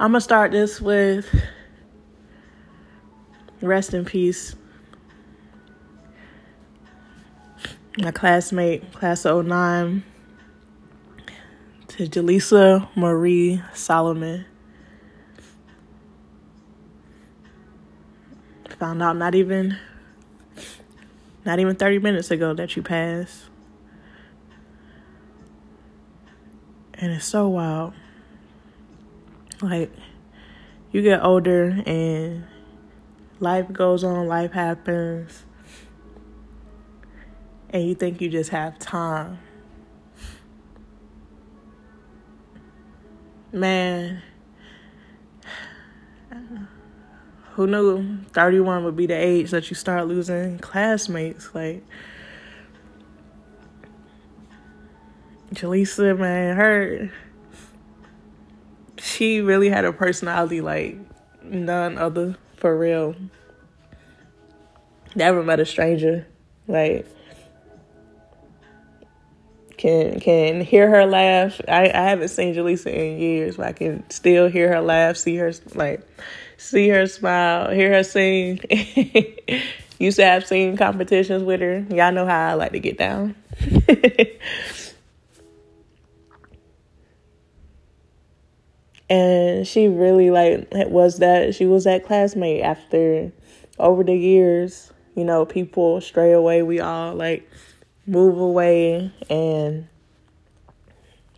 [0.00, 1.28] I'm gonna start this with
[3.60, 4.56] rest in peace.
[7.98, 10.02] My classmate, class of 09,
[11.88, 14.46] to Jaleesa Marie Solomon.
[18.78, 19.78] Found out not even
[21.44, 23.44] not even 30 minutes ago that you passed.
[26.94, 27.94] And it's so wild.
[29.62, 29.92] Like,
[30.90, 32.44] you get older and
[33.38, 35.44] life goes on, life happens,
[37.70, 39.38] and you think you just have time.
[43.52, 44.20] Man,
[47.52, 51.54] who knew 31 would be the age that you start losing classmates?
[51.54, 51.84] Like,
[55.54, 57.12] Jaleesa, man, her
[59.02, 60.96] she really had a personality like
[61.42, 63.16] none other for real.
[65.14, 66.26] Never met a stranger.
[66.68, 67.06] Like
[69.76, 71.60] can can hear her laugh.
[71.66, 75.36] I, I haven't seen Jaleesa in years, but I can still hear her laugh, see
[75.36, 76.06] her like
[76.56, 78.60] see her smile, hear her sing.
[79.98, 81.86] Used to have singing competitions with her.
[81.90, 83.36] Y'all know how I like to get down.
[89.08, 93.32] and she really like was that she was that classmate after
[93.78, 94.92] over the years.
[95.14, 96.62] You know people stray away.
[96.62, 97.48] We all like
[98.06, 99.86] move away and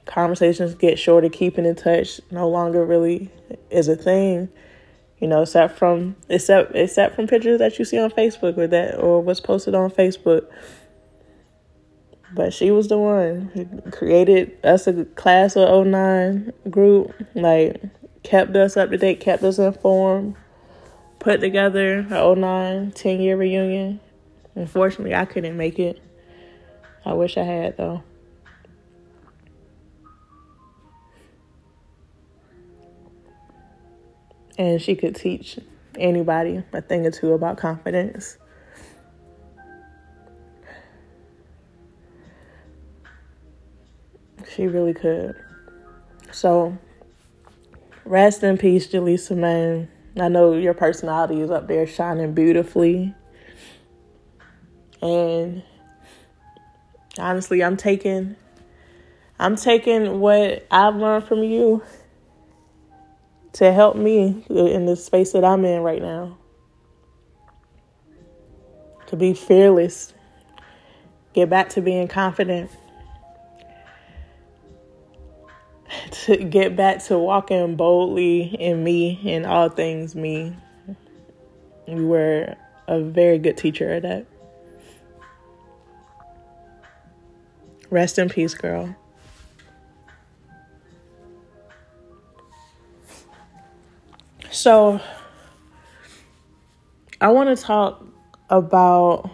[0.06, 2.20] conversations get shorter keeping in touch.
[2.30, 3.30] No longer really
[3.70, 4.48] is a thing.
[5.18, 8.98] You know except from except except from pictures that you see on facebook or that
[8.98, 10.46] or what's posted on facebook
[12.34, 17.80] but she was the one who created us a class of 09 group, like
[18.22, 20.34] kept us up to date, kept us informed,
[21.20, 24.00] put together a 09 10 year reunion.
[24.56, 26.00] Unfortunately, I couldn't make it.
[27.06, 28.02] I wish I had though.
[34.56, 35.58] And she could teach
[35.98, 38.38] anybody a thing or two about confidence.
[44.52, 45.34] She really could.
[46.32, 46.76] So,
[48.04, 49.88] rest in peace, Jaleesa, man.
[50.18, 53.14] I know your personality is up there shining beautifully.
[55.02, 55.62] And
[57.18, 58.36] honestly, I'm taking
[59.38, 61.82] I'm taking what I've learned from you
[63.54, 66.38] to help me in the space that I'm in right now.
[69.08, 70.12] To be fearless.
[71.34, 72.70] Get back to being confident.
[76.10, 80.56] to get back to walking boldly in me in all things me.
[81.86, 82.56] You were
[82.88, 84.26] a very good teacher at that.
[87.90, 88.96] Rest in peace, girl.
[94.50, 95.00] So,
[97.20, 98.04] I want to talk
[98.48, 99.30] about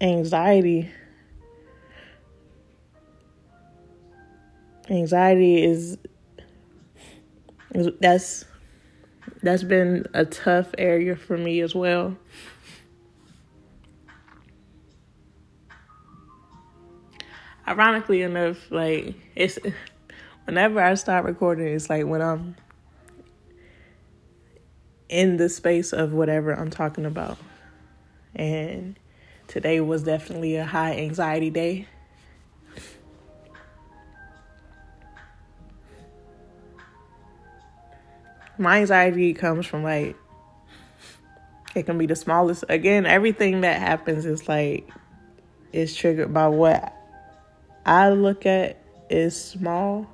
[0.00, 0.90] anxiety
[4.92, 5.98] anxiety is,
[7.74, 8.44] is that's
[9.42, 12.16] that's been a tough area for me as well.
[17.66, 19.58] Ironically enough, like it's
[20.44, 22.56] whenever I start recording, it's like when I'm
[25.08, 27.38] in the space of whatever I'm talking about.
[28.34, 28.98] And
[29.46, 31.86] today was definitely a high anxiety day.
[38.58, 40.16] My anxiety comes from like
[41.74, 42.64] it can be the smallest.
[42.68, 44.88] Again everything that happens is like
[45.72, 46.94] is triggered by what
[47.86, 48.76] i look at
[49.08, 50.06] is small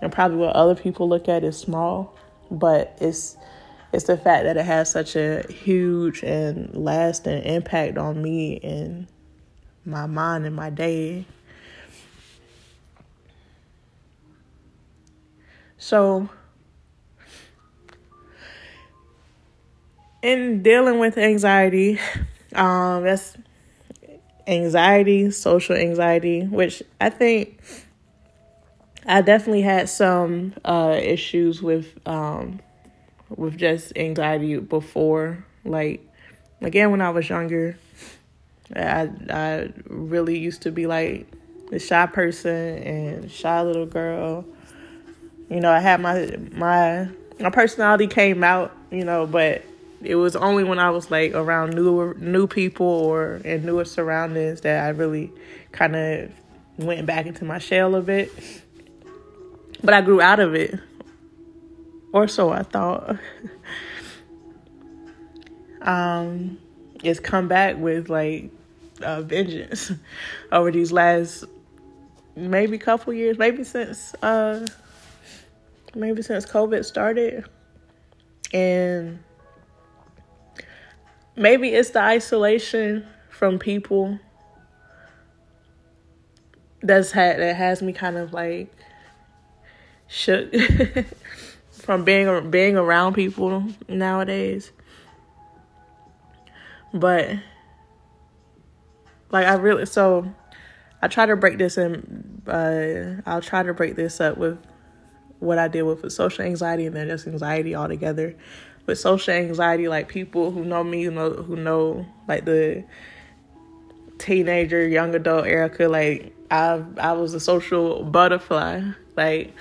[0.00, 2.16] and probably what other people look at is small
[2.50, 3.36] but it's
[3.92, 9.06] it's the fact that it has such a huge and lasting impact on me and
[9.86, 11.24] my mind and my day.
[15.78, 16.28] So
[20.22, 21.98] in dealing with anxiety,
[22.54, 23.36] um, that's
[24.46, 27.60] anxiety, social anxiety, which I think
[29.06, 32.60] I definitely had some uh, issues with um,
[33.34, 35.44] with just anxiety before.
[35.64, 36.06] Like
[36.60, 37.78] again, when I was younger,
[38.74, 41.26] I I really used to be like
[41.70, 44.44] the shy person and shy little girl.
[45.48, 47.08] You know, I had my my
[47.40, 49.62] my personality came out, you know, but
[50.02, 54.60] it was only when I was like around newer new people or in newer surroundings
[54.60, 55.32] that I really
[55.72, 56.30] kind of
[56.76, 58.32] went back into my shell a bit.
[59.82, 60.78] But I grew out of it.
[62.12, 63.18] Or so I thought.
[65.82, 66.58] um
[67.04, 68.50] it's come back with like
[69.00, 69.92] a vengeance
[70.52, 71.44] over these last
[72.36, 74.64] maybe couple years, maybe since uh
[75.94, 77.44] maybe since COVID started.
[78.52, 79.18] And
[81.38, 84.18] maybe it's the isolation from people
[86.82, 88.72] that's had that has me kind of like
[90.06, 90.52] shook
[91.70, 94.72] from being being around people nowadays.
[96.92, 97.30] But
[99.30, 100.32] like I really so
[101.02, 104.58] I try to break this in uh I'll try to break this up with
[105.38, 108.34] what I deal with with social anxiety and then just anxiety altogether.
[108.88, 112.84] With social anxiety, like people who know me, who know who know like the
[114.16, 118.80] teenager, young adult Erica, like I I was a social butterfly.
[119.14, 119.54] Like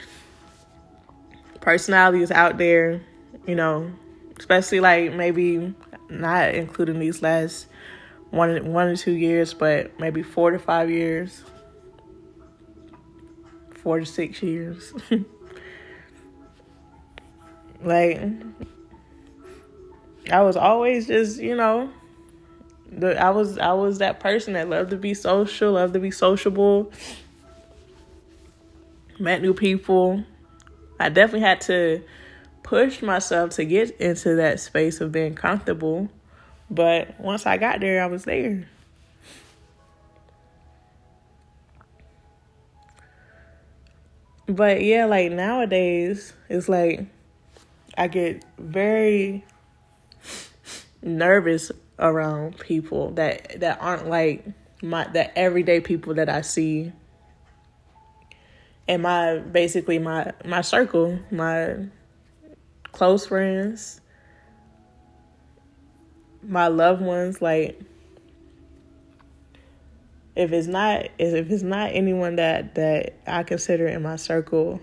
[1.59, 3.01] personality is out there,
[3.45, 3.91] you know,
[4.39, 5.75] especially like maybe
[6.09, 7.67] not including these last
[8.29, 11.43] one one or two years, but maybe four to five years,
[13.71, 14.93] four to six years.
[17.83, 18.21] like
[20.31, 21.91] I was always just, you know,
[22.91, 26.11] the I was I was that person that loved to be social, loved to be
[26.11, 26.91] sociable,
[29.19, 30.23] met new people.
[30.99, 32.03] I definitely had to
[32.63, 36.09] push myself to get into that space of being comfortable.
[36.69, 38.67] But once I got there, I was there.
[44.47, 47.05] But yeah, like nowadays, it's like
[47.97, 49.43] I get very
[51.07, 54.45] nervous around people that that aren't like
[54.81, 56.91] my the everyday people that I see.
[58.87, 61.87] And my basically my my circle, my
[62.91, 64.01] close friends,
[66.41, 67.79] my loved ones like
[70.35, 74.79] if it's not if it's not anyone that that I consider in my circle,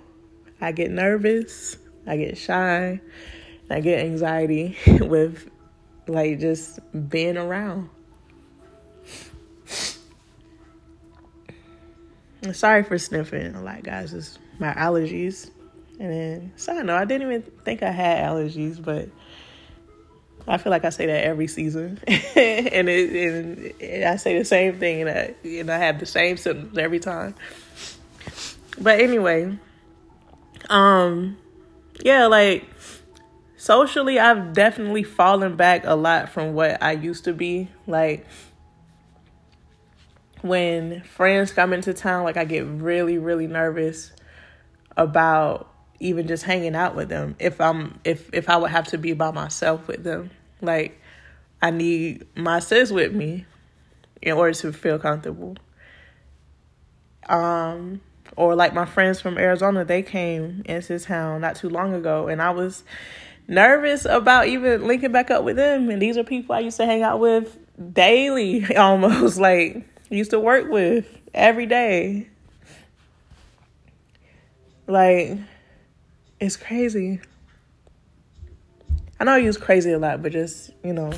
[0.60, 1.76] I get nervous,
[2.06, 3.00] I get shy,
[3.70, 5.48] I get anxiety with
[6.06, 7.90] like just being around.
[12.52, 14.12] Sorry for sniffing a lot, guys.
[14.12, 15.50] It's my allergies.
[15.98, 19.08] And then, so I know I didn't even think I had allergies, but
[20.46, 24.78] I feel like I say that every season, and, it, and I say the same
[24.78, 27.34] thing, and I, and I have the same symptoms every time.
[28.78, 29.56] But anyway,
[30.68, 31.38] um,
[32.00, 32.68] yeah, like
[33.64, 37.70] socially, I've definitely fallen back a lot from what I used to be.
[37.86, 38.26] Like
[40.42, 44.12] when friends come into town, like I get really, really nervous
[44.98, 47.36] about even just hanging out with them.
[47.38, 51.00] If I'm if if I would have to be by myself with them, like
[51.62, 53.46] I need my sis with me
[54.20, 55.56] in order to feel comfortable.
[57.26, 58.02] Um,
[58.36, 62.42] or like my friends from Arizona, they came into town not too long ago, and
[62.42, 62.84] I was
[63.46, 65.90] nervous about even linking back up with them.
[65.90, 67.56] And these are people I used to hang out with
[67.92, 72.28] daily, almost like used to work with every day.
[74.86, 75.38] Like,
[76.40, 77.20] it's crazy.
[79.18, 81.12] I know I use crazy a lot, but just, you know,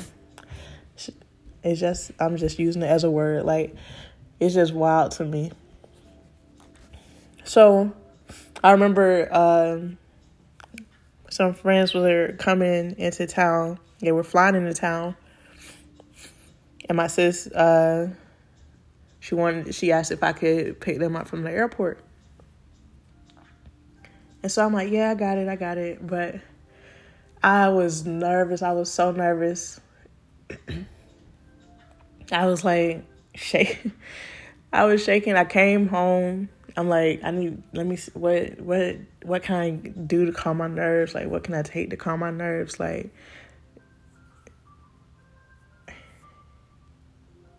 [1.63, 3.43] it's just, I'm just using it as a word.
[3.43, 3.75] Like,
[4.39, 5.51] it's just wild to me.
[7.43, 7.91] So,
[8.63, 9.97] I remember um,
[11.29, 13.79] some friends were coming into town.
[13.99, 15.15] They were flying into town.
[16.87, 18.09] And my sis, uh,
[19.19, 21.99] she wanted, she asked if I could pick them up from the airport.
[24.43, 26.05] And so I'm like, yeah, I got it, I got it.
[26.05, 26.35] But
[27.43, 28.61] I was nervous.
[28.61, 29.79] I was so nervous.
[32.31, 33.03] I was like
[33.35, 33.91] shaking.
[34.71, 35.35] I was shaking.
[35.35, 37.63] I came home I'm like, I need.
[37.73, 37.95] Let me.
[37.95, 41.15] See, what what what can I do to calm my nerves?
[41.15, 42.79] Like, what can I take to calm my nerves?
[42.79, 43.11] Like,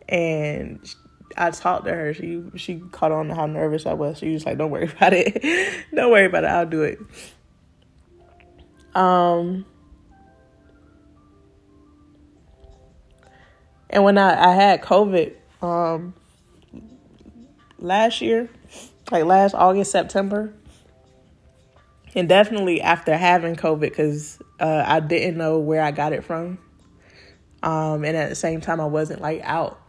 [0.09, 0.79] and
[1.37, 2.15] I talked to her.
[2.15, 4.19] She she caught on to how nervous I was.
[4.19, 5.43] She was like, "Don't worry about it.
[5.93, 6.51] Don't worry about it.
[6.51, 7.01] I'll do it."
[8.95, 9.67] Um.
[13.91, 16.13] And when I, I had COVID um,
[17.79, 18.51] last year,
[19.11, 20.53] like last August, September,
[22.15, 26.59] and definitely after having COVID, because uh, I didn't know where I got it from,
[27.63, 29.81] um, and at the same time, I wasn't like out,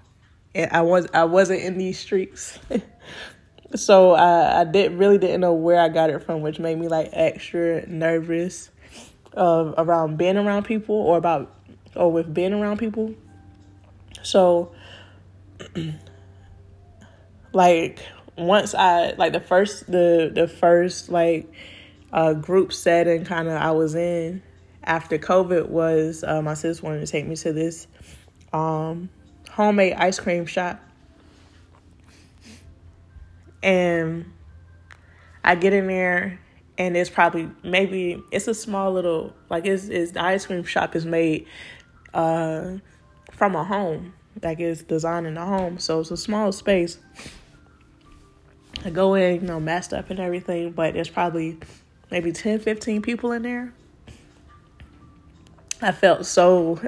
[0.55, 2.59] and I was I wasn't in these streets,
[3.75, 6.87] so I, I did really didn't know where I got it from, which made me
[6.87, 8.69] like extra nervous
[9.35, 11.55] uh, around being around people or about
[11.95, 13.13] or with being around people.
[14.21, 14.71] So,
[17.53, 17.99] like
[18.39, 21.51] once I like the first the the first like
[22.11, 24.41] uh, group setting kind of I was in
[24.83, 27.87] after COVID was uh, my sis wanted to take me to this
[28.53, 29.09] um,
[29.49, 30.81] homemade ice cream shop,
[33.61, 34.25] and
[35.43, 36.39] I get in there
[36.77, 40.95] and it's probably maybe it's a small little like it's, it's the ice cream shop
[40.95, 41.45] is made
[42.13, 42.77] uh,
[43.33, 44.13] from a home.
[44.41, 45.79] Like designed in a home.
[45.79, 46.97] So it's a small space
[48.85, 51.57] I go in, you know, messed up and everything, but there's probably
[52.11, 53.73] maybe 10, 15 people in there.
[55.81, 56.81] I felt so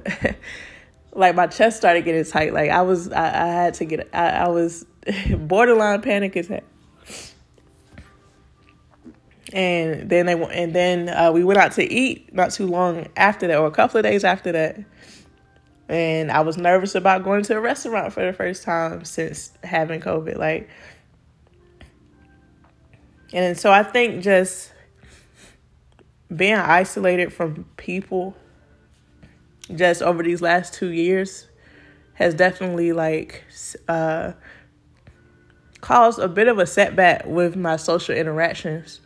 [1.13, 2.53] like my chest started getting tight.
[2.53, 4.85] Like I was, I, I had to get, I, I was
[5.37, 6.63] borderline panic attack.
[9.53, 13.47] And then they and then uh, we went out to eat not too long after
[13.47, 14.79] that, or a couple of days after that.
[15.89, 19.99] And I was nervous about going to a restaurant for the first time since having
[19.99, 20.37] COVID.
[20.37, 20.69] Like
[23.33, 24.71] and so I think just
[26.33, 28.35] being isolated from people
[29.75, 31.47] just over these last two years
[32.13, 33.43] has definitely like
[33.87, 34.33] uh,
[35.79, 38.99] caused a bit of a setback with my social interactions.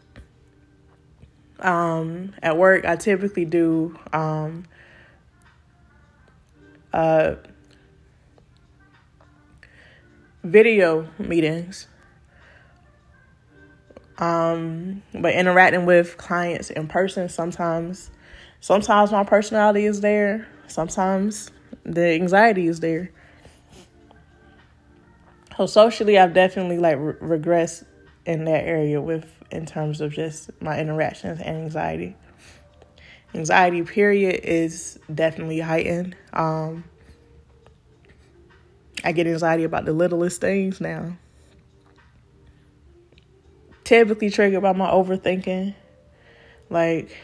[1.59, 4.65] Um, at work, I typically do um,
[6.93, 7.35] uh,
[10.43, 11.87] video meetings
[14.17, 18.11] um, but interacting with clients in person sometimes,
[18.61, 20.47] sometimes my personality is there.
[20.67, 21.51] Sometimes
[21.83, 23.11] the anxiety is there.
[25.57, 27.85] So socially, I've definitely like re- regressed
[28.25, 32.15] in that area with in terms of just my interactions and anxiety.
[33.33, 36.15] Anxiety period is definitely heightened.
[36.33, 36.85] Um,
[39.03, 41.17] I get anxiety about the littlest things now
[43.85, 45.73] typically triggered by my overthinking.
[46.69, 47.15] Like,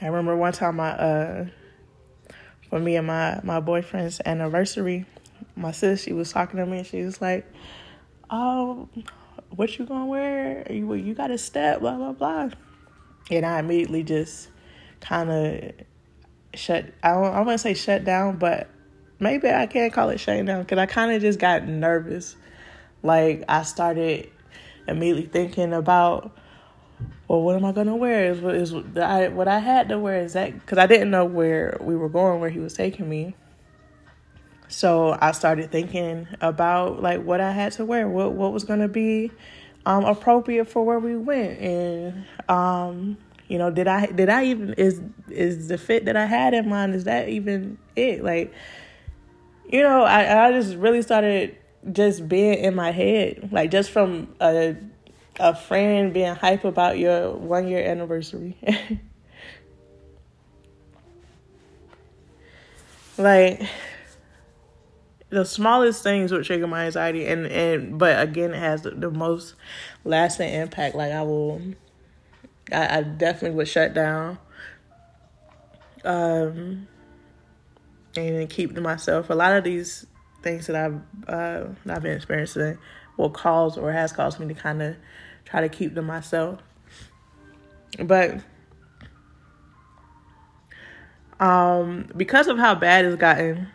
[0.00, 1.46] I remember one time my uh
[2.70, 5.04] for me and my my boyfriend's anniversary,
[5.54, 7.46] my sis she was talking to me and she was like,
[8.30, 8.88] "Oh,
[9.50, 10.66] what you gonna wear?
[10.70, 12.50] You you got a step, blah blah blah,"
[13.30, 14.48] and I immediately just
[15.00, 15.72] kind of
[16.54, 16.86] shut.
[17.02, 18.68] I don't, I wouldn't say shut down, but
[19.18, 22.36] maybe I can't call it shame now because I kind of just got nervous.
[23.02, 24.30] Like I started
[24.88, 26.36] immediately thinking about,
[27.28, 28.32] well, what am I gonna wear?
[28.32, 31.24] Is what is I what I had to wear is that because I didn't know
[31.24, 33.34] where we were going, where he was taking me.
[34.68, 38.88] So I started thinking about like what I had to wear, what what was gonna
[38.88, 39.30] be
[39.84, 43.16] um, appropriate for where we went, and um,
[43.48, 46.68] you know, did I did I even is is the fit that I had in
[46.68, 48.52] mind is that even it like
[49.68, 51.56] you know, I, I just really started
[51.92, 54.76] just being in my head, like just from a
[55.38, 58.56] a friend being hype about your one year anniversary.
[63.18, 63.62] like
[65.28, 69.10] the smallest things would trigger my anxiety and and but again it has the, the
[69.10, 69.54] most
[70.04, 71.60] lasting impact like i will
[72.72, 74.38] I, I definitely would shut down
[76.04, 76.86] um
[78.16, 79.30] and keep to myself.
[79.30, 80.06] A lot of these
[80.42, 82.78] things that I've uh, I've been experiencing
[83.16, 84.96] will cause or has caused me to kind of
[85.44, 86.60] try to keep to myself.
[87.98, 88.40] But
[91.40, 93.68] um, because of how bad it's gotten,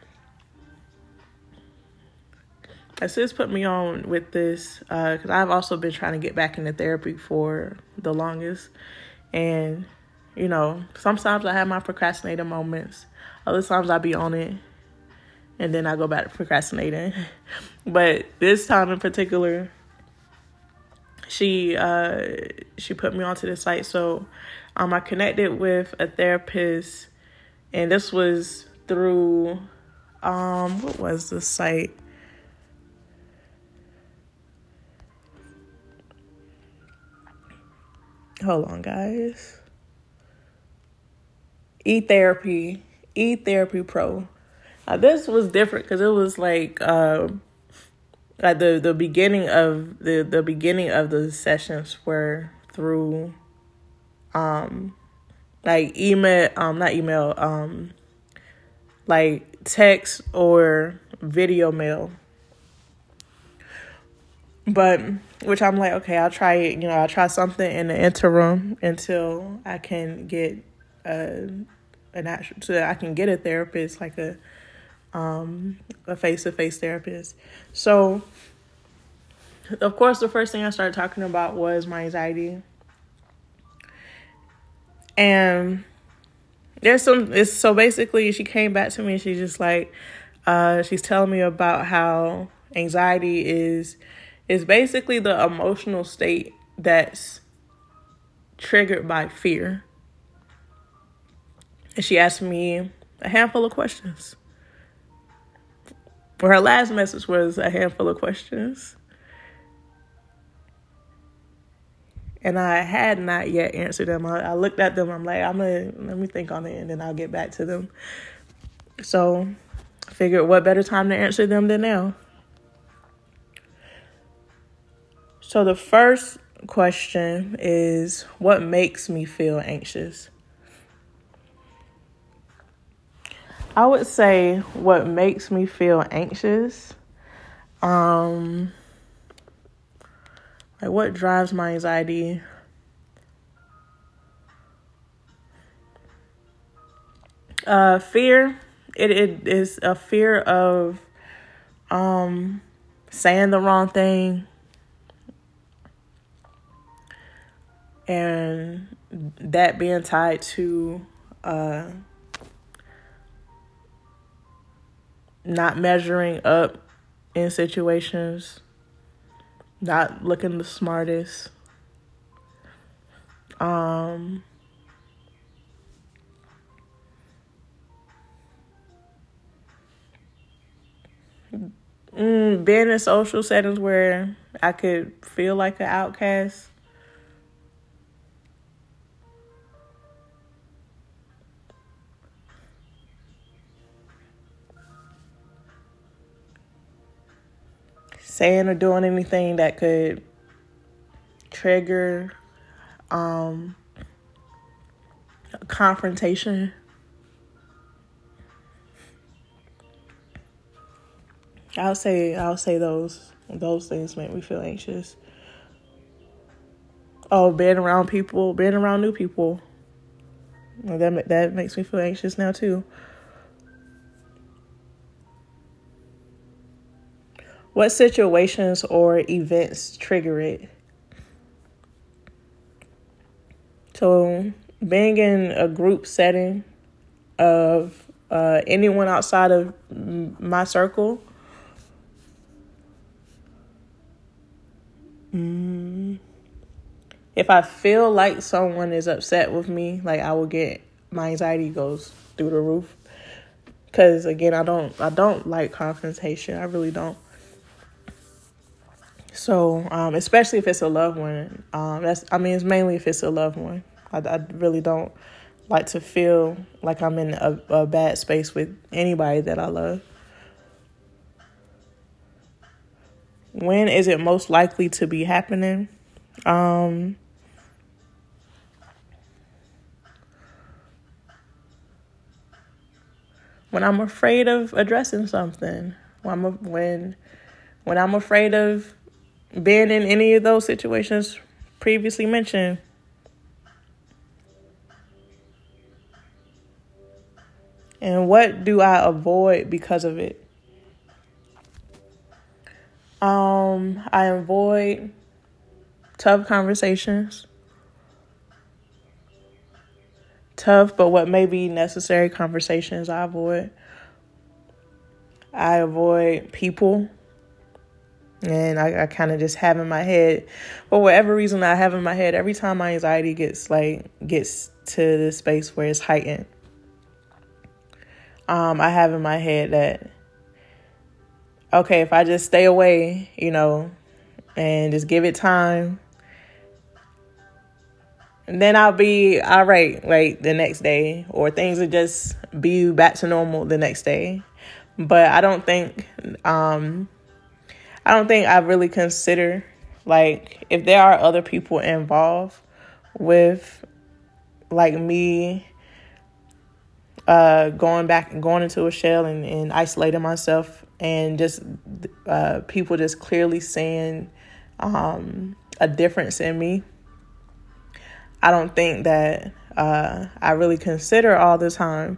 [3.00, 6.36] my sis put me on with this because uh, I've also been trying to get
[6.36, 8.70] back into therapy for the longest,
[9.34, 9.86] and
[10.36, 13.06] you know sometimes I have my procrastinating moments
[13.46, 14.56] other times I be on it
[15.62, 17.14] and then I go back to procrastinating.
[17.86, 19.72] but this time in particular,
[21.28, 22.36] she uh,
[22.78, 23.86] she put me onto the site.
[23.86, 24.26] So
[24.76, 27.08] um, I connected with a therapist,
[27.74, 29.60] and this was through
[30.24, 31.96] um, what was the site?
[38.44, 39.61] Hold on, guys.
[41.86, 42.84] E therapy
[43.16, 44.28] E Therapy Pro.
[44.88, 47.30] Now, this was different because it was like uh,
[48.42, 53.34] like the the beginning of the the beginning of the sessions were through
[54.34, 54.96] um
[55.64, 57.92] like email um not email um
[59.08, 62.12] like text or video mail
[64.66, 65.02] but
[65.44, 68.78] which i'm like okay i'll try it you know i'll try something in the interim
[68.82, 70.64] until i can get
[71.06, 71.50] a
[72.14, 74.38] an actual so i can get a therapist like a
[75.14, 77.36] um a face-to-face therapist.
[77.74, 78.22] So
[79.80, 82.62] of course the first thing i started talking about was my anxiety.
[85.18, 85.84] And
[86.82, 89.94] there's some it's so basically she came back to me and she's just like
[90.48, 93.98] uh she's telling me about how anxiety is
[94.48, 97.42] is basically the emotional state that's
[98.58, 99.84] triggered by fear
[101.96, 102.90] and she asked me
[103.22, 104.36] a handful of questions
[106.40, 108.96] her last message was a handful of questions
[112.44, 114.26] and I had not yet answered them.
[114.26, 115.10] I, I, looked at them.
[115.10, 117.66] I'm like, I'm gonna let me think on it, and then I'll get back to
[117.66, 117.90] them.
[119.04, 119.48] So,
[120.08, 122.16] I figured, what better time to answer them than now?
[125.42, 130.31] So the first question is, what makes me feel anxious?
[133.76, 136.94] I would say what makes me feel anxious.
[137.82, 138.72] Um,
[140.82, 142.42] like what drives my anxiety?
[147.66, 148.60] Uh fear.
[148.98, 151.00] It it is a fear of
[151.90, 152.62] um
[153.10, 154.48] saying the wrong thing
[158.08, 161.06] and that being tied to
[161.44, 161.92] uh
[165.44, 166.78] not measuring up
[167.36, 168.60] in situations
[169.82, 171.50] not looking the smartest.
[173.60, 174.44] Um,
[182.16, 186.71] mm, being in social settings where I could feel like an outcast.
[198.42, 200.24] Saying or doing anything that could
[201.52, 202.32] trigger
[203.12, 203.76] um,
[205.68, 206.74] confrontation.
[211.78, 215.16] I'll say I'll say those those things make me feel anxious.
[217.30, 219.62] Oh, being around people, being around new people.
[220.84, 222.84] that that makes me feel anxious now too.
[227.74, 230.70] What situations or events trigger it?
[233.94, 234.52] So,
[234.86, 236.64] being in a group setting
[237.38, 239.74] of uh, anyone outside of
[240.40, 241.22] my circle.
[245.34, 246.20] Mm,
[247.36, 250.82] if I feel like someone is upset with me, like I will get
[251.12, 252.96] my anxiety goes through the roof.
[253.92, 256.58] Cause again, I don't I don't like confrontation.
[256.58, 257.18] I really don't.
[259.34, 263.08] So, um, especially if it's a loved one, um, that's I mean, it's mainly if
[263.08, 263.84] it's a loved one.
[264.12, 265.12] I, I really don't
[265.70, 270.02] like to feel like I'm in a, a bad space with anybody that I love.
[273.54, 275.88] When is it most likely to be happening?
[276.46, 277.16] Um,
[283.70, 287.16] when I'm afraid of addressing something, when I'm, when
[287.84, 288.94] when I'm afraid of
[289.54, 291.40] been in any of those situations
[291.80, 292.78] previously mentioned.
[298.00, 300.44] And what do I avoid because of it?
[303.22, 305.12] Um, I avoid
[306.18, 307.46] tough conversations.
[310.56, 313.70] Tough, but what may be necessary conversations I avoid.
[315.54, 317.10] I avoid people
[318.44, 320.48] and I, I kind of just have in my head,
[320.90, 324.72] for whatever reason I have in my head, every time my anxiety gets like gets
[324.88, 326.46] to the space where it's heightened,
[328.48, 330.10] um, I have in my head that
[331.74, 333.92] okay, if I just stay away, you know,
[334.56, 336.00] and just give it time,
[338.48, 343.16] then I'll be all right, like the next day, or things will just be back
[343.16, 344.42] to normal the next day.
[344.98, 346.08] But I don't think
[346.44, 347.08] um
[348.06, 349.64] I don't think I really consider
[350.06, 352.58] like if there are other people involved
[353.18, 353.86] with
[354.72, 355.68] like me
[357.28, 361.62] uh, going back and going into a shell and, and isolating myself and just
[362.26, 364.30] uh, people just clearly seeing
[364.80, 366.84] um, a difference in me.
[368.42, 372.18] I don't think that uh, I really consider all the time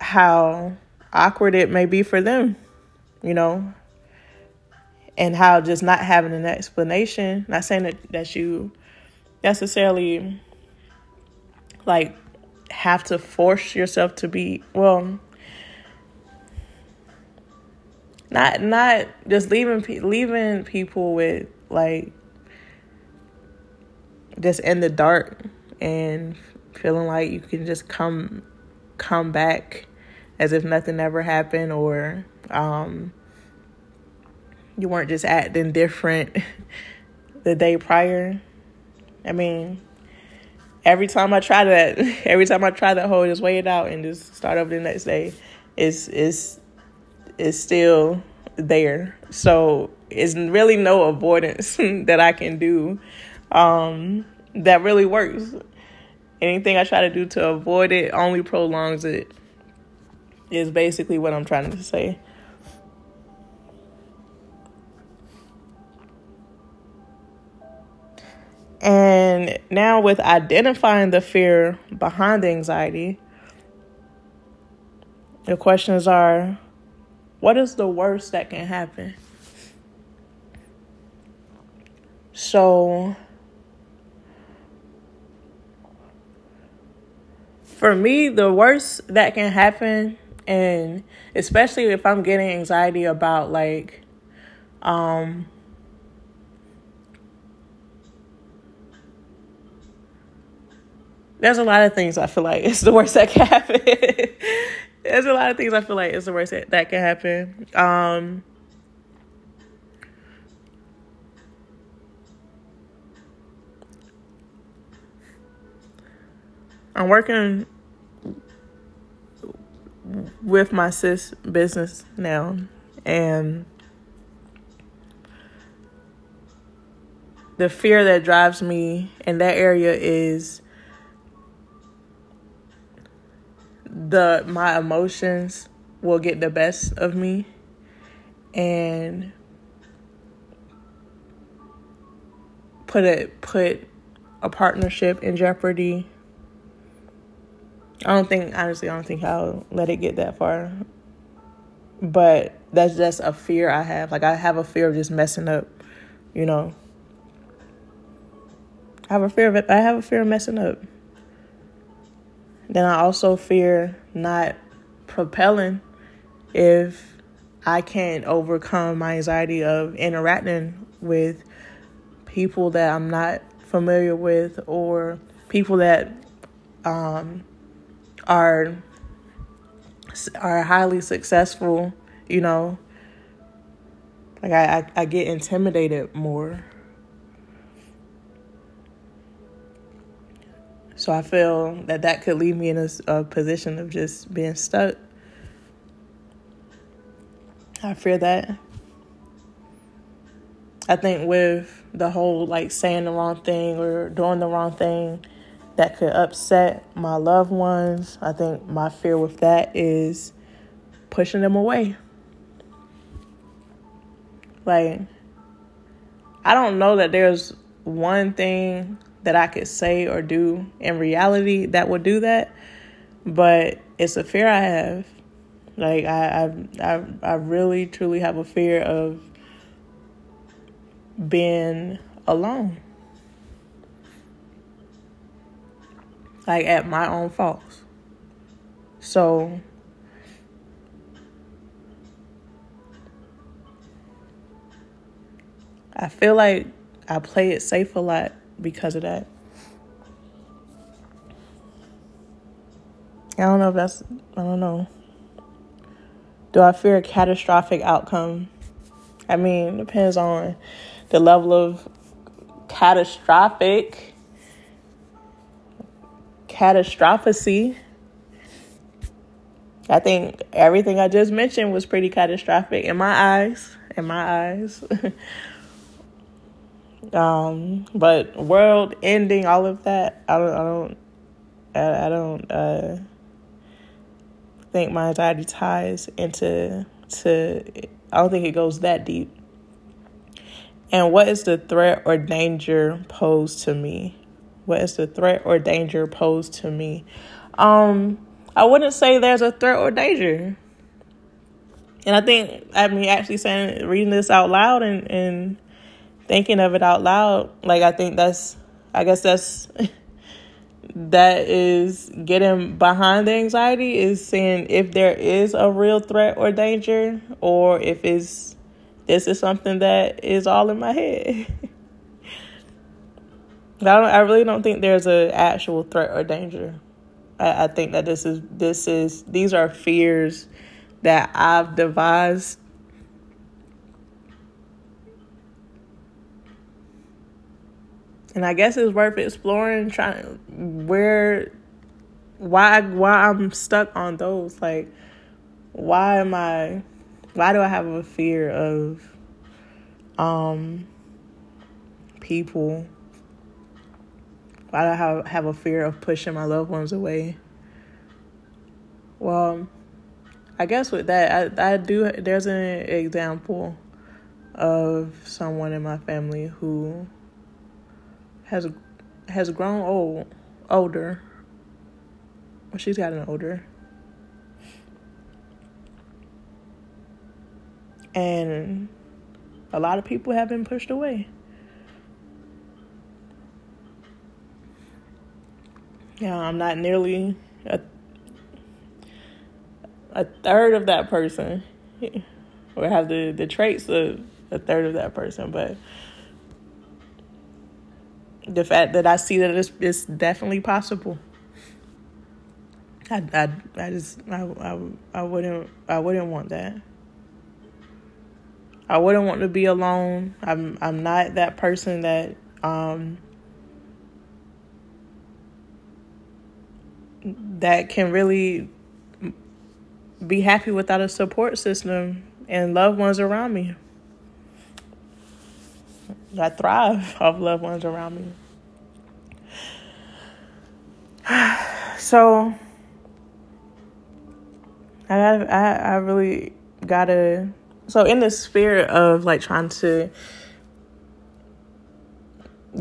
[0.00, 0.76] how
[1.12, 2.56] awkward it may be for them,
[3.22, 3.72] you know,
[5.18, 8.72] and how just not having an explanation, not saying that, that you
[9.42, 10.40] necessarily
[11.86, 12.16] like
[12.70, 15.18] have to force yourself to be well
[18.30, 22.12] not not just leaving leaving people with like
[24.38, 25.42] just in the dark
[25.80, 26.36] and
[26.74, 28.42] feeling like you can just come
[28.98, 29.86] come back
[30.40, 33.12] as if nothing ever happened or um,
[34.78, 36.34] you weren't just acting different
[37.44, 38.40] the day prior.
[39.22, 39.82] I mean,
[40.82, 43.88] every time I try that, every time I try that whole just wait it out
[43.88, 45.34] and just start over the next day,
[45.76, 46.58] it's it's
[47.36, 48.22] it's still
[48.56, 49.18] there.
[49.28, 52.98] So it's really no avoidance that I can do
[53.52, 54.24] um,
[54.54, 55.54] that really works.
[56.40, 59.30] Anything I try to do to avoid it only prolongs it.
[60.50, 62.18] Is basically what I'm trying to say.
[68.80, 73.20] And now, with identifying the fear behind the anxiety,
[75.44, 76.58] the questions are
[77.40, 79.14] what is the worst that can happen?
[82.32, 83.16] So,
[87.64, 90.18] for me, the worst that can happen,
[90.50, 91.04] and
[91.36, 94.02] especially if I'm getting anxiety about like,
[94.82, 95.46] um,
[101.38, 103.80] there's a lot of things I feel like it's the worst that can happen.
[105.04, 107.66] there's a lot of things I feel like it's the worst that, that can happen.
[107.76, 108.42] Um,
[116.96, 117.66] I'm working
[120.42, 122.56] with my sis business now,
[123.04, 123.64] and
[127.56, 130.62] the fear that drives me in that area is
[133.84, 135.68] the my emotions
[136.00, 137.44] will get the best of me
[138.54, 139.32] and
[142.86, 143.86] put it put
[144.42, 146.06] a partnership in jeopardy.
[148.04, 150.72] I don't think honestly I don't think I'll let it get that far.
[152.02, 154.10] But that's just a fear I have.
[154.10, 155.68] Like I have a fear of just messing up,
[156.34, 156.74] you know.
[159.08, 159.66] I have a fear of it.
[159.68, 160.82] I have a fear of messing up.
[162.68, 164.54] Then I also fear not
[165.08, 165.80] propelling
[166.54, 167.16] if
[167.66, 171.42] I can't overcome my anxiety of interacting with
[172.26, 176.12] people that I'm not familiar with or people that
[176.84, 177.44] um,
[178.30, 178.76] are
[180.40, 181.92] are highly successful,
[182.28, 182.78] you know.
[184.42, 186.64] Like I, I, I get intimidated more.
[190.96, 194.54] So I feel that that could leave me in a, a position of just being
[194.54, 194.96] stuck.
[197.82, 198.58] I fear that.
[200.88, 205.24] I think with the whole like saying the wrong thing or doing the wrong thing
[205.76, 210.32] that could upset my loved ones, I think my fear with that is
[211.10, 211.96] pushing them away.
[214.66, 215.00] Like,
[216.44, 217.54] I don't know that there's
[217.84, 222.54] one thing that I could say or do in reality that would do that,
[223.26, 225.06] but it's a fear I have.
[225.76, 226.44] Like I,
[226.80, 229.20] I, I, I really truly have a fear of
[231.28, 232.78] being alone.
[236.50, 237.82] Like at my own faults.
[238.98, 239.60] So
[245.94, 246.66] I feel like
[247.08, 249.28] I play it safe a lot because of that.
[253.38, 254.02] I don't know if that's,
[254.36, 254.88] I don't know.
[256.50, 258.48] Do I fear a catastrophic outcome?
[259.28, 260.56] I mean, depends on
[261.10, 261.88] the level of
[262.66, 264.09] catastrophic,
[266.60, 267.74] catastrophic.
[269.88, 273.74] I think everything I just mentioned was pretty catastrophic in my eyes.
[273.96, 274.84] In my eyes.
[277.14, 280.98] um, but world ending, all of that, I don't, I don't,
[281.74, 282.96] I, I don't uh,
[284.70, 287.64] think my anxiety ties into to.
[288.12, 289.34] I don't think it goes that deep.
[290.92, 294.19] And what is the threat or danger posed to me?
[294.66, 297.04] What is the threat or danger posed to me?
[297.54, 298.18] Um,
[298.54, 300.56] I wouldn't say there's a threat or danger.
[302.06, 305.56] And I think, I mean, actually saying, reading this out loud and, and
[306.26, 308.56] thinking of it out loud, like, I think that's,
[308.94, 309.68] I guess that's,
[310.94, 316.50] that is getting behind the anxiety is saying if there is a real threat or
[316.52, 318.56] danger, or if it's,
[319.06, 321.46] this is something that is all in my head.
[323.80, 326.78] I don't, I really don't think there's an actual threat or danger.
[327.38, 330.48] I, I think that this is this is these are fears
[331.02, 332.58] that I've devised.
[338.34, 341.50] And I guess it's worth exploring trying where
[342.38, 344.60] why why I'm stuck on those.
[344.60, 344.92] Like
[345.72, 346.82] why am I
[347.34, 349.08] why do I have a fear of
[350.18, 350.86] um
[352.20, 352.86] people
[354.70, 357.36] why do I have, have a fear of pushing my loved ones away?
[359.18, 359.68] Well,
[360.58, 362.10] I guess with that, I, I do.
[362.12, 363.76] There's an example
[364.54, 367.06] of someone in my family who
[368.44, 368.68] has
[369.28, 370.26] has grown old,
[370.68, 371.22] older.
[372.70, 373.64] Well, she's gotten older,
[378.14, 378.88] and
[379.72, 381.28] a lot of people have been pushed away.
[386.20, 387.80] Yeah, I'm not nearly a,
[390.12, 391.62] a third of that person,
[392.76, 395.78] or have the, the traits of a third of that person, but
[398.46, 401.18] the fact that I see that it's, it's definitely possible.
[403.10, 404.78] I, I, I just I, I,
[405.14, 406.76] I wouldn't I wouldn't want that.
[408.88, 410.34] I wouldn't want to be alone.
[410.42, 413.18] I'm I'm not that person that um
[417.24, 418.68] that can really
[420.26, 423.74] be happy without a support system and loved ones around me.
[426.38, 428.32] I thrive off loved ones around me.
[431.98, 432.54] So
[435.10, 436.54] I I I really
[436.86, 437.50] gotta
[437.88, 440.08] so in the spirit of like trying to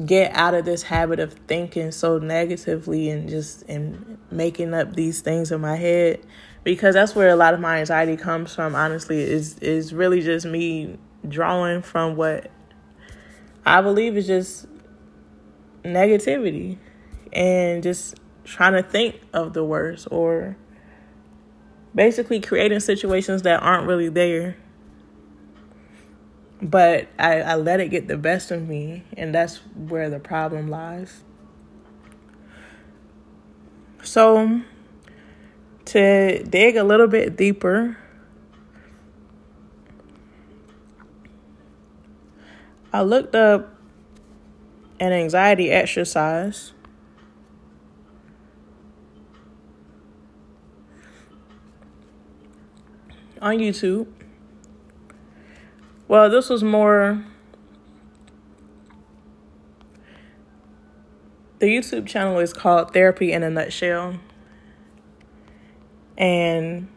[0.06, 5.22] get out of this habit of thinking so negatively and just and making up these
[5.22, 6.20] things in my head
[6.64, 10.46] because that's where a lot of my anxiety comes from honestly is is really just
[10.46, 10.96] me
[11.28, 12.52] drawing from what
[13.66, 14.68] I believe is just
[15.84, 16.78] negativity
[17.34, 20.56] and just trying to think of the worst or
[21.96, 24.56] basically creating situations that aren't really there
[26.62, 30.70] but I, I let it get the best of me, and that's where the problem
[30.70, 31.24] lies.
[34.04, 34.62] So,
[35.86, 37.98] to dig a little bit deeper,
[42.92, 43.76] I looked up
[45.00, 46.74] an anxiety exercise.
[53.42, 54.19] On YouTube.
[56.10, 57.24] Well, this was more.
[61.60, 64.16] The YouTube channel is called Therapy in a Nutshell.
[66.18, 66.88] And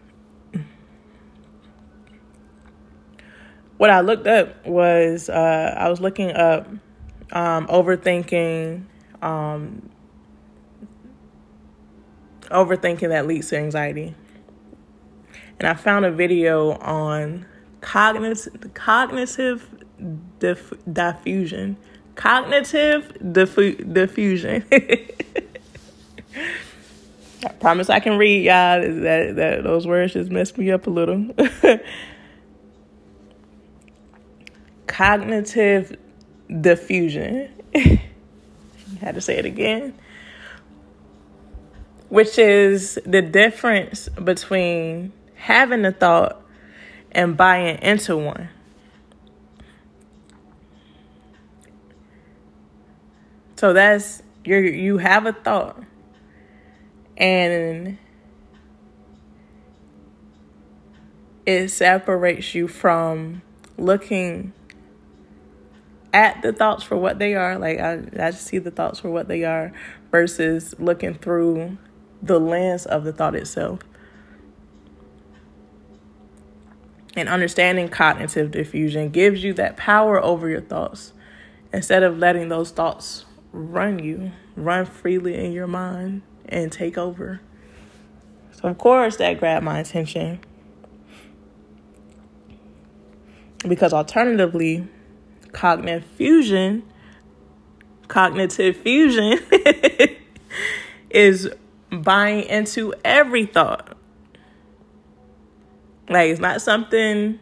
[3.76, 6.66] what I looked up was uh, I was looking up
[7.32, 8.86] um, overthinking,
[9.20, 9.90] um,
[12.44, 14.14] overthinking that leads to anxiety.
[15.60, 17.44] And I found a video on
[17.82, 19.68] cognitive cognitive
[20.38, 21.76] diff, defusion.
[22.14, 24.64] Cognitive diffu- defusion.
[27.44, 28.80] I promise I can read y'all.
[28.80, 31.28] That, that those words just messed me up a little.
[34.86, 35.96] Cognitive
[36.48, 37.50] defusion.
[39.00, 39.94] Had to say it again.
[42.08, 46.41] Which is the difference between having a thought
[47.12, 48.48] and buying into one.
[53.56, 55.80] So that's you you have a thought
[57.16, 57.96] and
[61.46, 63.42] it separates you from
[63.78, 64.52] looking
[66.12, 67.58] at the thoughts for what they are.
[67.58, 69.72] Like I, I see the thoughts for what they are
[70.10, 71.78] versus looking through
[72.22, 73.80] the lens of the thought itself.
[77.14, 81.12] And understanding cognitive defusion gives you that power over your thoughts
[81.72, 87.40] instead of letting those thoughts run you, run freely in your mind and take over.
[88.52, 90.40] So, of course, that grabbed my attention.
[93.66, 94.88] Because alternatively,
[95.52, 96.82] cognitive fusion,
[98.08, 99.38] cognitive fusion
[101.10, 101.50] is
[101.90, 103.96] buying into every thought.
[106.12, 107.38] Like it's not something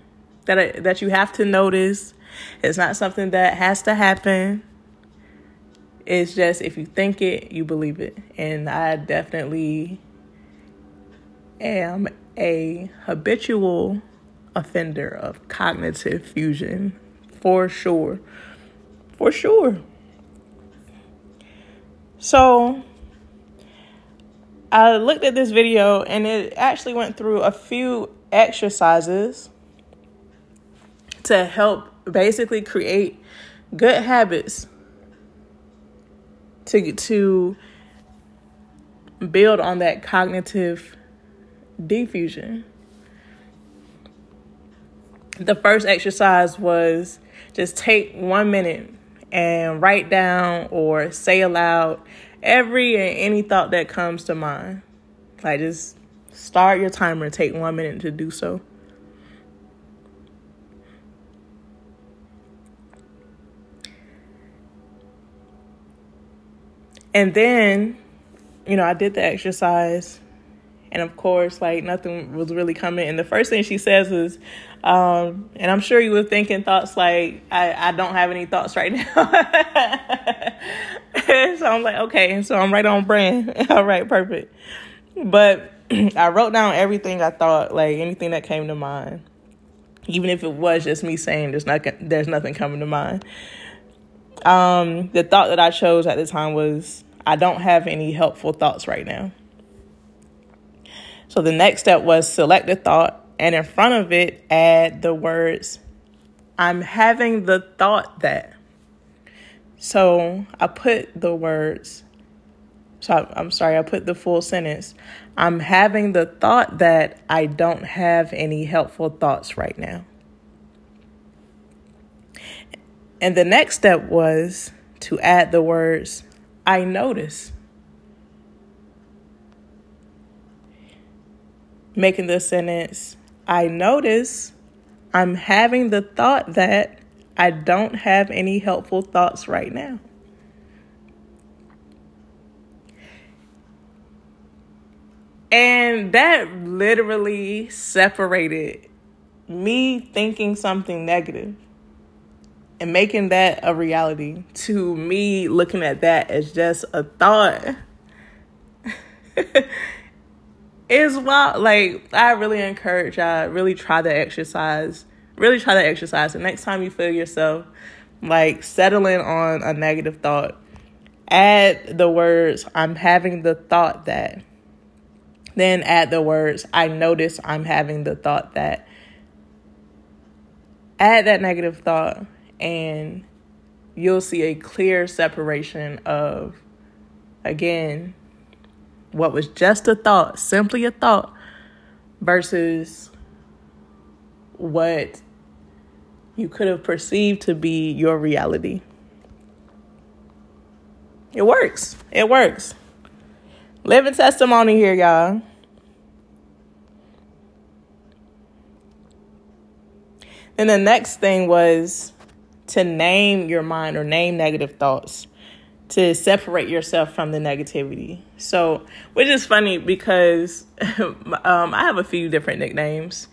[0.46, 2.14] that that you have to notice.
[2.62, 4.62] It's not something that has to happen.
[6.06, 8.16] It's just if you think it, you believe it.
[8.36, 10.00] And I definitely
[11.60, 14.02] am a habitual
[14.54, 16.98] offender of cognitive fusion
[17.40, 18.20] for sure.
[19.16, 19.78] For sure.
[22.18, 22.82] So
[24.72, 29.50] I looked at this video and it actually went through a few exercises
[31.24, 33.20] to help basically create
[33.76, 34.66] good habits
[36.66, 37.56] to to
[39.30, 40.96] build on that cognitive
[41.80, 42.64] defusion.
[45.38, 47.18] The first exercise was
[47.54, 48.92] just take 1 minute
[49.32, 52.00] and write down or say aloud
[52.42, 54.82] every and any thought that comes to mind.
[55.42, 55.96] Like just
[56.32, 58.60] start your timer and take one minute to do so.
[67.12, 67.98] And then,
[68.66, 70.20] you know, I did the exercise
[70.92, 73.08] and of course, like nothing was really coming.
[73.08, 74.38] And the first thing she says is,
[74.82, 78.76] um, and I'm sure you were thinking thoughts like, I, I don't have any thoughts
[78.76, 79.04] right now.
[81.56, 83.54] so I'm like, okay, so I'm right on brand.
[83.70, 84.54] All right, perfect.
[85.22, 85.72] But
[86.16, 89.22] I wrote down everything I thought, like anything that came to mind,
[90.06, 93.24] even if it was just me saying there's not there's nothing coming to mind.
[94.46, 98.54] Um, the thought that I chose at the time was I don't have any helpful
[98.54, 99.32] thoughts right now.
[101.28, 105.14] So the next step was select a thought and in front of it add the
[105.14, 105.78] words,
[106.58, 108.52] I'm having the thought that.
[109.78, 112.04] So I put the words,
[113.00, 114.94] so I'm sorry, I put the full sentence.
[115.38, 120.04] I'm having the thought that I don't have any helpful thoughts right now.
[123.22, 126.24] And the next step was to add the words,
[126.66, 127.52] I notice.
[131.96, 133.16] making the sentence,
[133.50, 134.52] I notice
[135.12, 137.00] I'm having the thought that
[137.36, 139.98] I don't have any helpful thoughts right now.
[145.50, 148.88] And that literally separated
[149.48, 151.56] me thinking something negative
[152.78, 157.74] and making that a reality to me looking at that as just a thought.
[160.90, 161.62] is wild.
[161.62, 165.06] Like I really encourage y'all really try the exercise.
[165.36, 166.34] Really try the exercise.
[166.34, 167.64] The next time you feel yourself
[168.22, 170.60] like settling on a negative thought,
[171.28, 174.42] add the words I'm having the thought that.
[175.54, 178.86] Then add the words I notice I'm having the thought that.
[180.98, 182.26] Add that negative thought
[182.58, 183.24] and
[183.94, 186.56] you'll see a clear separation of
[187.44, 188.14] again
[189.12, 191.32] what was just a thought, simply a thought,
[192.20, 193.10] versus
[194.56, 195.20] what
[196.36, 198.82] you could have perceived to be your reality.
[201.32, 201.96] It works.
[202.10, 202.74] It works.
[203.84, 205.42] Living testimony here, y'all.
[210.58, 212.12] And the next thing was
[212.68, 215.26] to name your mind or name negative thoughts
[215.90, 218.20] to separate yourself from the negativity.
[218.38, 220.64] So, which is funny because
[220.98, 223.28] um, I have a few different nicknames.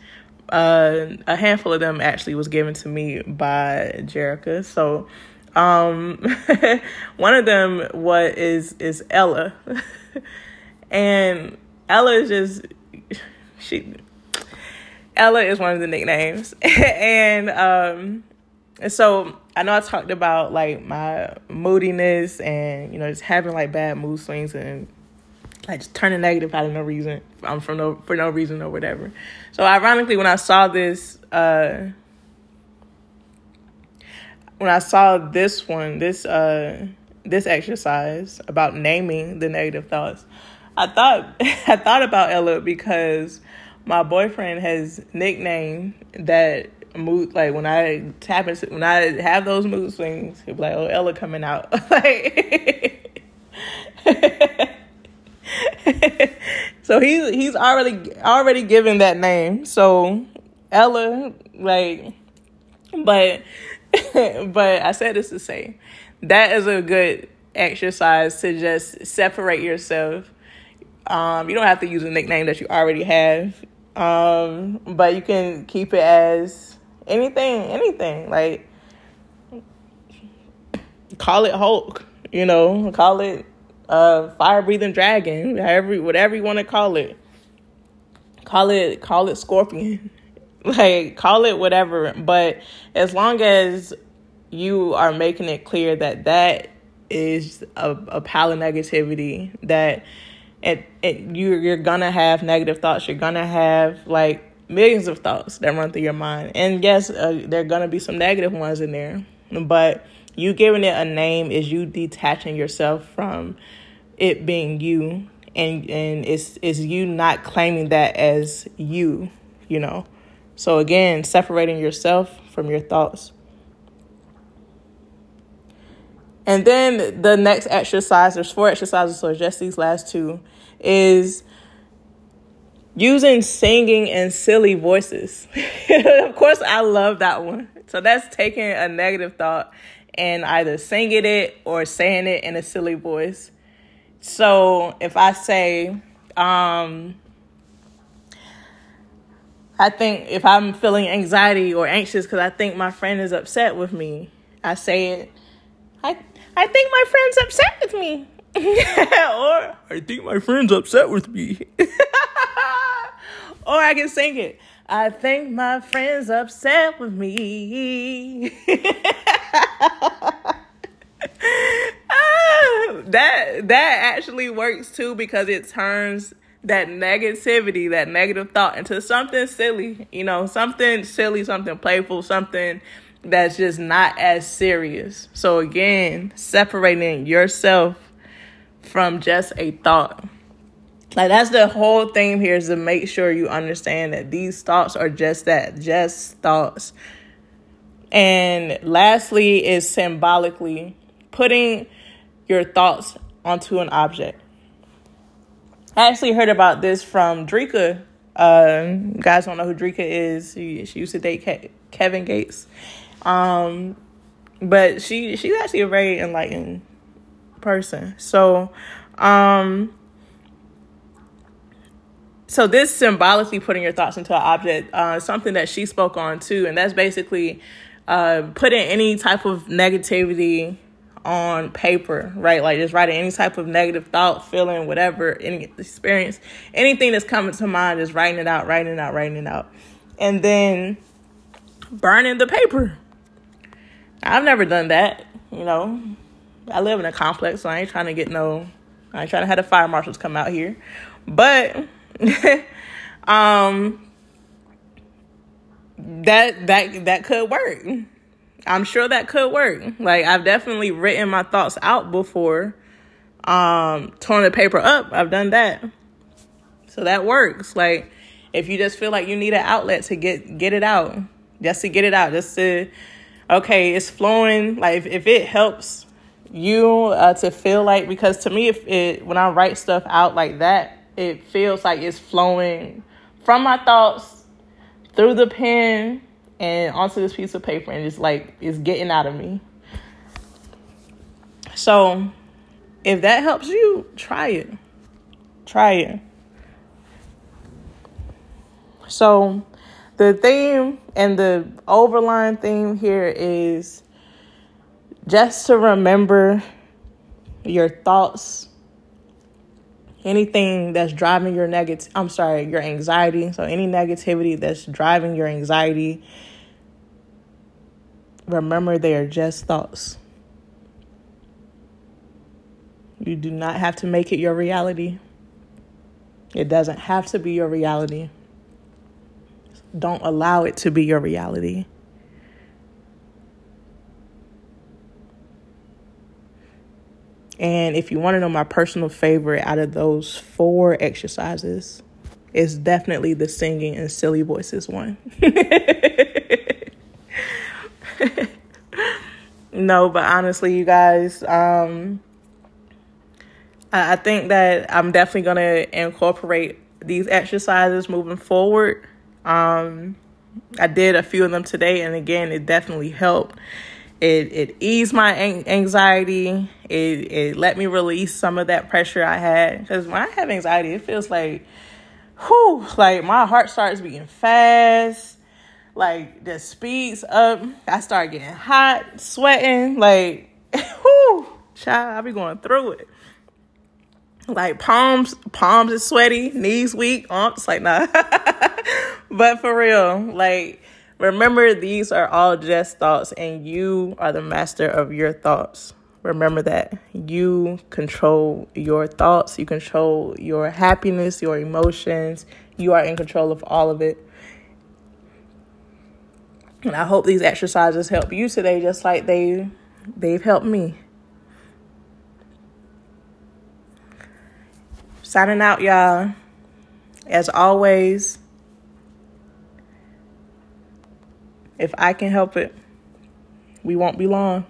[0.49, 4.65] Uh, a handful of them actually was given to me by Jerica.
[4.65, 5.07] So,
[5.55, 6.23] um,
[7.17, 9.53] one of them what is is Ella,
[10.91, 11.57] and
[11.89, 12.65] Ella is just
[13.59, 13.95] she.
[15.15, 18.23] Ella is one of the nicknames, and um,
[18.87, 23.71] so I know I talked about like my moodiness and you know just having like
[23.71, 24.87] bad mood swings and
[25.67, 27.21] like just turning negative out of no reason.
[27.41, 29.11] Um, for no for no reason or whatever.
[29.53, 31.89] So ironically, when I saw this, uh,
[34.59, 36.85] when I saw this one, this uh,
[37.23, 40.23] this exercise about naming the negative thoughts,
[40.77, 43.41] I thought I thought about Ella because
[43.85, 49.65] my boyfriend has nicknamed that mood like when I tap into when I have those
[49.65, 53.23] mood swings, he'll be like, "Oh, Ella coming out." like,
[56.83, 59.65] so he's he's already already given that name.
[59.65, 60.25] So
[60.71, 62.13] Ella, like,
[63.03, 63.41] but
[64.13, 65.77] but I said this to say
[66.23, 70.31] that is a good exercise to just separate yourself.
[71.07, 73.63] Um, you don't have to use a nickname that you already have,
[73.95, 76.76] um, but you can keep it as
[77.07, 78.29] anything, anything.
[78.29, 78.67] Like
[81.17, 83.45] call it Hulk, you know, call it
[83.89, 87.17] uh fire breathing dragon, however whatever you want to call it.
[88.45, 90.09] Call it call it scorpion.
[90.65, 92.59] like call it whatever, but
[92.93, 93.93] as long as
[94.49, 96.69] you are making it clear that that
[97.09, 100.05] is a, a pile of negativity that
[100.61, 105.59] it, it you you're gonna have negative thoughts you're gonna have like millions of thoughts
[105.59, 106.51] that run through your mind.
[106.55, 110.05] And yes, uh, there are going to be some negative ones in there, but
[110.35, 113.57] you giving it a name is you detaching yourself from
[114.17, 119.29] it being you and and it's it's you not claiming that as you,
[119.67, 120.05] you know.
[120.55, 123.31] So again, separating yourself from your thoughts.
[126.45, 130.39] And then the next exercise, there's four exercises, so just these last two,
[130.79, 131.43] is
[132.97, 135.47] using singing and silly voices.
[135.89, 137.69] of course, I love that one.
[137.85, 139.71] So that's taking a negative thought
[140.15, 143.51] and either singing it or saying it in a silly voice.
[144.19, 145.95] So if I say,
[146.35, 147.15] um,
[149.77, 153.75] I think if I'm feeling anxiety or anxious because I think my friend is upset
[153.75, 154.31] with me,
[154.63, 155.31] I say it.
[156.03, 156.17] I
[156.57, 158.27] I think my friend's upset with me.
[158.59, 161.59] or I think my friend's upset with me.
[161.79, 161.87] or
[163.75, 164.59] I can sing it.
[164.87, 168.49] I think my friend's upset with me.
[173.05, 176.33] that that actually works too because it turns
[176.63, 182.81] that negativity, that negative thought into something silly, you know, something silly, something playful, something
[183.23, 185.27] that's just not as serious.
[185.33, 187.97] So again, separating yourself
[188.87, 190.23] from just a thought.
[191.15, 194.95] Like that's the whole thing here is to make sure you understand that these thoughts
[194.95, 196.93] are just that, just thoughts.
[198.11, 200.95] And lastly is symbolically
[201.31, 201.87] putting
[202.47, 204.41] your thoughts onto an object.
[205.95, 208.03] I actually heard about this from Dreka.
[208.35, 210.53] Uh, guys don't know who Dreka is.
[210.53, 212.67] She, she used to date Ke- Kevin Gates.
[213.23, 213.95] Um,
[214.61, 216.81] but she she's actually a very enlightened
[217.61, 218.15] person.
[218.17, 218.71] So,
[219.17, 219.93] um,
[222.47, 226.39] so this symbolically putting your thoughts into an object, uh, something that she spoke on
[226.39, 227.61] too, and that's basically
[228.07, 230.77] uh, putting any type of negativity
[231.25, 232.63] on paper, right?
[232.63, 236.39] Like just writing any type of negative thought, feeling, whatever, any experience,
[236.73, 239.69] anything that's coming to mind, just writing it out, writing it out, writing it out,
[240.17, 240.97] and then
[241.91, 242.97] burning the paper.
[244.23, 246.01] I've never done that, you know.
[246.69, 248.67] I live in a complex, so I ain't trying to get no.
[249.13, 250.77] I ain't trying to have the fire marshals come out here,
[251.27, 251.87] but
[253.27, 254.11] um,
[255.97, 257.85] that that that could work.
[258.65, 259.83] I'm sure that could work.
[259.99, 262.75] Like I've definitely written my thoughts out before.
[263.45, 265.07] Um, torn the paper up.
[265.13, 265.83] I've done that.
[266.87, 267.75] So that works.
[267.75, 268.11] Like
[268.51, 271.17] if you just feel like you need an outlet to get get it out,
[271.61, 272.89] just to get it out, just to
[273.49, 274.75] okay, it's flowing.
[274.75, 276.06] Like if, if it helps
[276.51, 280.35] you uh, to feel like because to me if it when I write stuff out
[280.35, 283.03] like that, it feels like it's flowing
[283.43, 284.45] from my thoughts
[285.15, 286.21] through the pen
[286.59, 289.59] and onto this piece of paper and it's like it's getting out of me.
[291.75, 292.31] So
[293.03, 294.69] if that helps you, try it.
[295.65, 296.19] Try it.
[299.07, 299.65] So
[300.17, 304.03] the theme and the overlying theme here is
[305.27, 306.63] just to remember
[307.63, 308.69] your thoughts
[310.27, 313.51] anything that's driving your negative I'm sorry, your anxiety.
[313.53, 316.23] So any negativity that's driving your anxiety,
[318.45, 320.17] remember they are just thoughts.
[323.19, 325.17] You do not have to make it your reality.
[326.53, 328.29] It doesn't have to be your reality.
[329.97, 331.85] Don't allow it to be your reality.
[337.59, 342.03] And if you want to know my personal favorite out of those four exercises,
[342.53, 345.17] it's definitely the singing and silly voices one.
[349.71, 352.19] no, but honestly, you guys, um,
[353.91, 359.05] I, think that I'm definitely going to incorporate these exercises moving forward.
[359.45, 360.15] Um,
[360.79, 363.57] I did a few of them today, and again, it definitely helped.
[364.19, 366.69] It it eased my anxiety.
[366.89, 370.49] It it let me release some of that pressure I had because when I have
[370.49, 371.65] anxiety, it feels like,
[372.47, 375.37] whew, like my heart starts beating fast.
[375.93, 377.63] Like the speeds up.
[377.87, 379.99] I start getting hot, sweating.
[379.99, 383.07] Like, whew, child, I be going through it.
[384.47, 387.27] Like palms, palms is sweaty, knees weak.
[387.29, 388.07] Arms like nah.
[389.29, 390.81] but for real, like
[391.17, 395.93] remember these are all just thoughts, and you are the master of your thoughts.
[396.23, 402.45] Remember that you control your thoughts, you control your happiness, your emotions.
[402.75, 404.17] You are in control of all of it.
[406.83, 409.69] And I hope these exercises help you today, just like they
[410.15, 410.95] they've helped me.
[415.21, 416.33] Signing out, y'all.
[417.25, 418.37] As always,
[421.79, 422.73] if I can help it,
[423.83, 424.65] we won't be long.